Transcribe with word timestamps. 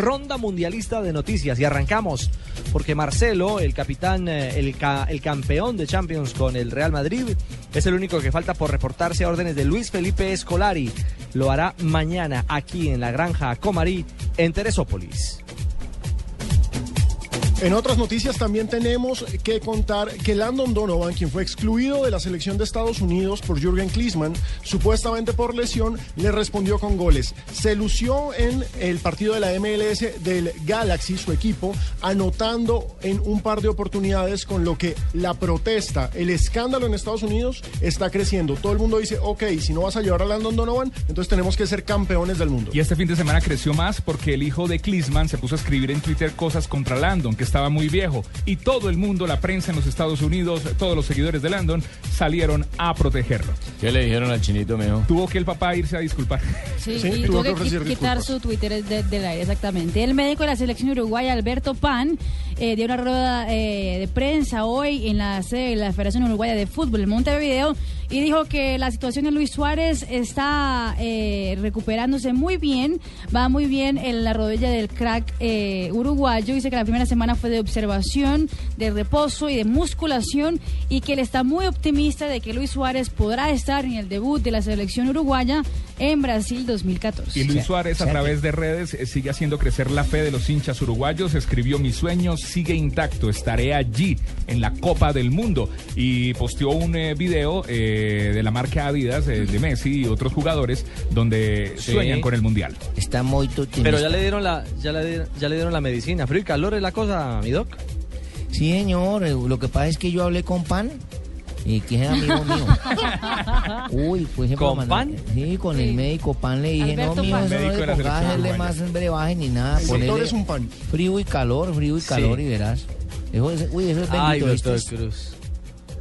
Ronda 0.00 0.36
mundialista 0.36 1.00
de 1.00 1.10
noticias 1.10 1.58
y 1.58 1.64
arrancamos 1.64 2.30
porque 2.70 2.94
Marcelo, 2.94 3.60
el 3.60 3.72
capitán, 3.72 4.28
eh, 4.28 4.58
el, 4.58 4.76
ca- 4.76 5.04
el 5.08 5.22
campeón 5.22 5.78
de 5.78 5.86
Champions 5.86 6.34
con 6.34 6.54
el 6.54 6.70
Real 6.70 6.92
Madrid, 6.92 7.24
es 7.74 7.86
el 7.86 7.94
único 7.94 8.20
que 8.20 8.30
falta 8.30 8.52
por 8.52 8.70
reportarse 8.70 9.24
a 9.24 9.28
órdenes 9.30 9.56
de 9.56 9.64
Luis 9.64 9.90
Felipe 9.90 10.34
Escolari. 10.34 10.92
Lo 11.32 11.50
hará 11.50 11.74
mañana 11.82 12.44
aquí 12.46 12.90
en 12.90 13.00
la 13.00 13.10
granja 13.10 13.56
Comarí, 13.56 14.04
en 14.36 14.52
Teresópolis. 14.52 15.38
En 17.62 17.72
otras 17.72 17.96
noticias 17.96 18.36
también 18.36 18.68
tenemos 18.68 19.24
que 19.42 19.60
contar 19.60 20.08
que 20.08 20.34
Landon 20.34 20.74
Donovan, 20.74 21.14
quien 21.14 21.30
fue 21.30 21.42
excluido 21.42 22.04
de 22.04 22.10
la 22.10 22.20
selección 22.20 22.58
de 22.58 22.64
Estados 22.64 23.00
Unidos 23.00 23.40
por 23.40 23.58
Jürgen 23.58 23.88
Klinsmann, 23.88 24.34
supuestamente 24.62 25.32
por 25.32 25.54
lesión, 25.54 25.98
le 26.16 26.30
respondió 26.32 26.78
con 26.78 26.98
goles. 26.98 27.34
Se 27.54 27.74
lució 27.74 28.34
en 28.34 28.62
el 28.78 28.98
partido 28.98 29.32
de 29.32 29.40
la 29.40 29.58
MLS 29.58 30.22
del 30.22 30.52
Galaxy, 30.66 31.16
su 31.16 31.32
equipo, 31.32 31.74
anotando 32.02 32.94
en 33.00 33.22
un 33.24 33.40
par 33.40 33.62
de 33.62 33.68
oportunidades 33.68 34.44
con 34.44 34.62
lo 34.62 34.76
que 34.76 34.94
la 35.14 35.32
protesta, 35.32 36.10
el 36.12 36.28
escándalo 36.28 36.84
en 36.84 36.92
Estados 36.92 37.22
Unidos 37.22 37.62
está 37.80 38.10
creciendo. 38.10 38.56
Todo 38.56 38.72
el 38.72 38.78
mundo 38.78 38.98
dice, 38.98 39.18
ok, 39.18 39.44
si 39.60 39.72
no 39.72 39.80
vas 39.80 39.96
a 39.96 40.02
llevar 40.02 40.20
a 40.20 40.26
Landon 40.26 40.56
Donovan, 40.56 40.92
entonces 41.08 41.28
tenemos 41.28 41.56
que 41.56 41.66
ser 41.66 41.84
campeones 41.84 42.36
del 42.36 42.50
mundo. 42.50 42.70
Y 42.74 42.80
este 42.80 42.96
fin 42.96 43.08
de 43.08 43.16
semana 43.16 43.40
creció 43.40 43.72
más 43.72 44.02
porque 44.02 44.34
el 44.34 44.42
hijo 44.42 44.68
de 44.68 44.78
Klinsmann 44.78 45.30
se 45.30 45.38
puso 45.38 45.54
a 45.54 45.58
escribir 45.58 45.90
en 45.90 46.02
Twitter 46.02 46.32
cosas 46.32 46.68
contra 46.68 46.96
Landon, 46.96 47.34
que 47.34 47.45
estaba 47.46 47.68
muy 47.70 47.88
viejo. 47.88 48.24
Y 48.44 48.56
todo 48.56 48.90
el 48.90 48.96
mundo, 48.98 49.26
la 49.26 49.40
prensa 49.40 49.70
en 49.72 49.76
los 49.76 49.86
Estados 49.86 50.20
Unidos, 50.22 50.62
todos 50.78 50.94
los 50.94 51.06
seguidores 51.06 51.40
de 51.42 51.50
Landon, 51.50 51.82
salieron 52.12 52.66
a 52.78 52.94
protegerlo. 52.94 53.52
¿Qué 53.80 53.90
le 53.90 54.04
dijeron 54.04 54.30
al 54.30 54.40
chinito, 54.40 54.76
mijo? 54.76 55.02
Tuvo 55.08 55.26
que 55.26 55.38
el 55.38 55.44
papá 55.44 55.74
irse 55.76 55.96
a 55.96 56.00
disculpar. 56.00 56.40
Sí, 56.78 56.98
Sí, 57.00 57.08
y 57.08 57.24
tuvo 57.24 57.42
que 57.42 57.54
quitar 57.54 57.84
disculpas. 57.84 58.24
su 58.26 58.40
Twitter 58.40 58.84
de- 58.84 59.02
del 59.02 59.24
aire, 59.24 59.42
exactamente. 59.42 60.02
El 60.04 60.14
médico 60.14 60.42
de 60.42 60.48
la 60.50 60.56
selección 60.56 60.90
uruguaya, 60.90 61.32
Alberto 61.32 61.74
Pan, 61.74 62.18
eh, 62.58 62.74
dio 62.76 62.84
una 62.86 62.96
rueda 62.96 63.46
eh, 63.52 63.98
de 63.98 64.08
prensa 64.08 64.64
hoy 64.64 65.08
en 65.08 65.18
la 65.18 65.42
sede 65.42 65.70
de 65.70 65.76
la 65.76 65.92
Federación 65.92 66.24
Uruguaya 66.24 66.54
de 66.54 66.66
Fútbol, 66.66 67.00
en 67.02 67.08
Montevideo, 67.10 67.76
y 68.10 68.20
dijo 68.20 68.44
que 68.44 68.78
la 68.78 68.90
situación 68.90 69.24
de 69.24 69.30
Luis 69.30 69.50
Suárez 69.50 70.06
está 70.08 70.94
eh, 70.98 71.56
recuperándose 71.60 72.32
muy 72.32 72.56
bien, 72.56 73.00
va 73.34 73.48
muy 73.48 73.66
bien 73.66 73.98
en 73.98 74.24
la 74.24 74.32
rodilla 74.32 74.70
del 74.70 74.88
crack 74.88 75.34
eh, 75.40 75.90
uruguayo. 75.92 76.54
Dice 76.54 76.70
que 76.70 76.76
la 76.76 76.84
primera 76.84 77.06
semana 77.06 77.34
fue 77.34 77.50
de 77.50 77.60
observación, 77.60 78.48
de 78.76 78.90
reposo 78.90 79.48
y 79.48 79.56
de 79.56 79.64
musculación, 79.64 80.60
y 80.88 81.00
que 81.00 81.14
él 81.14 81.18
está 81.18 81.42
muy 81.42 81.66
optimista 81.66 82.26
de 82.28 82.40
que 82.40 82.52
Luis 82.52 82.70
Suárez 82.70 83.10
podrá 83.10 83.50
estar 83.50 83.84
en 83.84 83.94
el 83.94 84.08
debut 84.08 84.40
de 84.42 84.50
la 84.50 84.62
selección 84.62 85.08
uruguaya 85.08 85.62
en 85.98 86.20
Brasil 86.22 86.66
2014. 86.66 87.38
Y 87.38 87.44
Luis 87.44 87.64
Suárez 87.64 88.00
a 88.00 88.06
través 88.06 88.42
de 88.42 88.52
redes 88.52 88.94
eh, 88.94 89.06
sigue 89.06 89.30
haciendo 89.30 89.58
crecer 89.58 89.90
la 89.90 90.04
fe 90.04 90.22
de 90.22 90.30
los 90.30 90.48
hinchas 90.50 90.80
uruguayos. 90.82 91.34
Escribió 91.34 91.78
mi 91.78 91.92
sueño 91.92 92.36
sigue 92.36 92.74
intacto, 92.74 93.30
estaré 93.30 93.74
allí 93.74 94.18
en 94.46 94.60
la 94.60 94.72
Copa 94.72 95.12
del 95.12 95.30
Mundo. 95.30 95.70
Y 95.94 96.34
posteó 96.34 96.70
un 96.70 96.94
eh, 96.96 97.14
video 97.14 97.64
eh, 97.68 98.32
de 98.34 98.42
la 98.42 98.50
marca 98.50 98.86
Adidas 98.88 99.26
eh, 99.28 99.46
de 99.46 99.58
Messi 99.58 100.02
y 100.02 100.04
otros 100.06 100.32
jugadores 100.32 100.84
donde 101.10 101.74
Sí. 101.78 101.92
sueñan 101.92 102.20
con 102.20 102.34
el 102.34 102.42
Mundial. 102.42 102.74
Está 102.96 103.22
muy 103.22 103.46
optimista. 103.46 103.82
Pero 103.82 103.98
ya 104.00 104.08
le 104.08 104.20
dieron 104.20 104.42
la, 104.44 104.64
ya 104.82 104.92
le, 104.92 105.04
dieron- 105.06 105.28
ya 105.40 105.48
le 105.48 105.54
dieron 105.56 105.72
la 105.72 105.80
medicina. 105.80 106.26
Frío 106.26 106.40
y 106.40 106.44
calor 106.44 106.74
es 106.74 106.82
la 106.82 106.92
cosa, 106.92 107.40
mi 107.42 107.50
doc. 107.50 107.68
Sí, 108.52 108.70
señor. 108.72 109.22
Lo 109.22 109.58
que 109.58 109.68
pasa 109.68 109.88
es 109.88 109.98
que 109.98 110.10
yo 110.10 110.22
hablé 110.24 110.42
con 110.42 110.64
Pan, 110.64 110.90
y 111.66 111.80
que 111.80 112.02
es 112.02 112.08
amigo 112.08 112.44
mío. 112.44 112.66
Uy, 113.90 114.26
pues 114.36 114.46
ejemplo, 114.46 114.74
¿Con 114.76 114.86
Pan? 114.88 115.16
Sí, 115.34 115.56
con 115.58 115.76
Sí. 115.76 115.82
el 115.82 115.94
médico 115.94 116.34
Pan 116.34 116.62
le 116.62 116.70
dije, 116.72 116.92
Alberto 116.92 117.22
no, 117.22 117.30
Pan. 117.30 117.44
eso 117.44 117.54
no 117.54 117.70
le 117.86 117.86
pongas 117.96 118.24
hacerle 118.24 118.58
más 118.58 118.92
brebaje 118.92 119.34
ni 119.34 119.48
nada. 119.48 119.80
El 119.80 119.86
ponele 119.86 120.22
es 120.24 120.32
un 120.32 120.46
pan. 120.46 120.68
Frío 120.90 121.18
y 121.18 121.24
calor, 121.24 121.74
frío 121.74 121.98
y 121.98 122.00
calor, 122.00 122.38
Sí. 122.38 122.44
y 122.44 122.48
verás. 122.48 122.84
Eso 123.32 123.50
es, 123.50 123.68
uy, 123.72 123.90
eso 123.90 124.02
es 124.02 124.08
Ay, 124.12 124.40
bendito. 124.40 124.70
doctor 124.70 124.74
¿viste? 124.74 124.96
Cruz. 124.96 125.32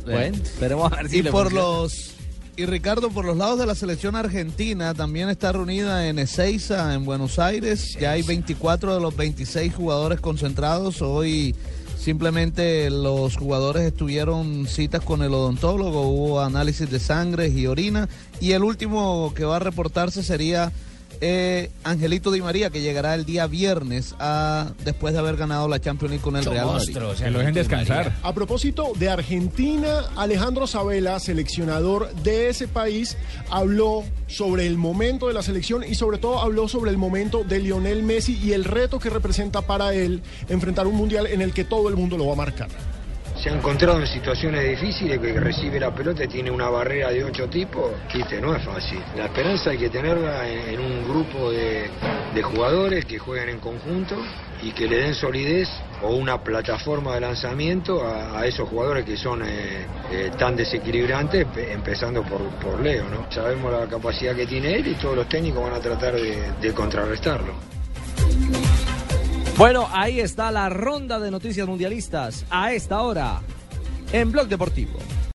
Bueno, 0.06 0.38
esperemos 0.38 0.92
a 0.94 0.96
ver 0.98 1.10
si 1.10 1.18
y 1.18 1.22
le 1.24 1.32
por 1.32 1.44
funciona. 1.50 1.66
los 1.68 2.12
y 2.58 2.66
Ricardo 2.68 3.10
por 3.10 3.26
los 3.26 3.36
lados 3.36 3.60
de 3.60 3.66
la 3.66 3.76
selección 3.76 4.16
argentina 4.16 4.94
también 4.94 5.28
está 5.30 5.52
reunida 5.52 6.08
en 6.08 6.20
Ezeiza 6.20 6.94
en 6.94 7.04
Buenos 7.04 7.38
Aires 7.38 7.98
ya 8.00 8.12
hay 8.12 8.22
24 8.22 8.94
de 8.96 9.02
los 9.02 9.14
26 9.18 9.74
jugadores 9.76 10.22
concentrados 10.22 11.02
hoy 11.02 11.54
simplemente 12.06 12.92
los 12.92 13.36
jugadores 13.36 13.82
estuvieron 13.82 14.68
citas 14.68 15.04
con 15.04 15.24
el 15.24 15.34
odontólogo 15.34 16.02
hubo 16.02 16.40
análisis 16.40 16.88
de 16.92 17.00
sangre 17.00 17.48
y 17.48 17.66
orina 17.66 18.08
y 18.40 18.52
el 18.52 18.64
último 18.64 19.34
que 19.36 19.44
va 19.44 19.56
a 19.56 19.60
reportarse 19.60 20.22
sería 20.22 20.72
eh, 21.22 21.72
Angelito 21.84 22.32
Di 22.32 22.42
María 22.42 22.70
que 22.70 22.82
llegará 22.82 23.16
el 23.16 23.26
día 23.26 23.48
viernes 23.48 24.16
a, 24.20 24.72
después 24.84 25.14
de 25.14 25.20
haber 25.20 25.38
ganado 25.38 25.68
la 25.68 25.80
Champions 25.80 26.12
League 26.12 26.24
con 26.24 26.36
el 26.36 26.46
Real 26.46 26.66
Madrid. 26.66 26.94
Monstruos, 26.94 27.22
Que 27.22 27.32
lo 27.32 27.40
dejen 27.40 27.54
descansar. 27.54 28.14
A 28.24 28.34
propósito 28.34 28.92
de 28.96 29.10
Argentina, 29.10 30.02
Alejandro 30.16 30.68
Sabela, 30.68 31.20
seleccionador 31.20 32.14
de 32.16 32.50
ese 32.50 32.68
país, 32.68 33.18
habló 33.50 34.04
sobre 34.28 34.66
el 34.68 34.78
momento 34.78 35.28
de 35.28 35.34
la 35.34 35.44
selección 35.44 35.84
y 35.84 35.96
sobre 35.96 36.18
todo 36.18 36.40
habló 36.42 36.68
sobre 36.68 36.92
el 36.92 36.98
momento 36.98 37.44
de 37.44 37.60
Lionel 37.60 38.04
Messi 38.04 38.40
y 38.42 38.54
el 38.54 38.64
reto 38.64 39.00
que 39.00 39.10
representa 39.10 39.62
para 39.62 39.94
él 39.94 40.22
enfrentar 40.50 40.88
un 40.88 40.96
mundial 40.96 41.28
en 41.28 41.42
el 41.42 41.54
que 41.54 41.64
todo 41.64 41.90
el 41.90 41.96
mundo 41.96 42.18
lo 42.18 42.28
va 42.28 42.34
a 42.34 42.38
marcar. 42.38 42.70
Se 43.46 43.52
ha 43.52 43.54
encontrado 43.54 44.00
en 44.00 44.08
situaciones 44.08 44.68
difíciles 44.68 45.20
que 45.20 45.40
recibe 45.40 45.80
la 45.80 45.94
pelota 45.94 46.24
y 46.24 46.28
tiene 46.28 46.50
una 46.50 46.68
barrera 46.68 47.12
de 47.12 47.24
ocho 47.24 47.48
tipos, 47.48 47.92
viste, 48.12 48.42
no 48.42 48.56
es 48.56 48.64
fácil. 48.64 48.98
La 49.16 49.26
esperanza 49.26 49.70
hay 49.70 49.78
que 49.78 49.92
tenerla 49.92 50.50
en, 50.50 50.80
un 50.80 51.08
grupo 51.08 51.52
de, 51.52 51.92
jugadores 52.42 53.06
que 53.06 53.20
jueguen 53.20 53.50
en 53.50 53.60
conjunto 53.60 54.16
y 54.64 54.72
que 54.72 54.88
le 54.88 54.98
den 54.98 55.14
solidez 55.14 55.70
o 56.02 56.16
una 56.16 56.42
plataforma 56.44 57.14
de 57.14 57.22
lanzamiento 57.22 58.04
a, 58.04 58.44
esos 58.48 58.68
jugadores 58.68 59.06
que 59.06 59.16
son 59.16 59.44
eh, 59.44 59.86
eh, 60.12 60.32
tan 60.40 60.56
desequilibrantes, 60.56 61.46
pe- 61.46 61.72
empezando 61.72 62.24
por, 62.24 62.42
por 62.56 62.80
Leo, 62.82 63.08
¿no? 63.10 63.32
Sabemos 63.32 63.72
la 63.72 63.86
capacidad 63.86 64.36
que 64.36 64.48
tiene 64.48 64.74
él 64.74 64.88
y 64.88 64.94
todos 64.96 65.16
los 65.16 65.30
técnicos 65.30 65.62
van 65.62 65.74
a 65.76 65.80
tratar 65.80 66.16
de 66.16 66.74
contrarrestarlo. 66.74 67.54
Bueno, 69.58 69.88
ahí 69.94 70.20
está 70.20 70.52
la 70.52 70.68
ronda 70.68 71.18
de 71.18 71.32
noticias 71.32 71.66
mundialistas 71.66 72.46
a 72.50 72.74
esta 72.74 73.02
hora 73.02 73.40
en 74.12 74.30
Blog 74.30 74.50
Deportivo. 74.50 75.00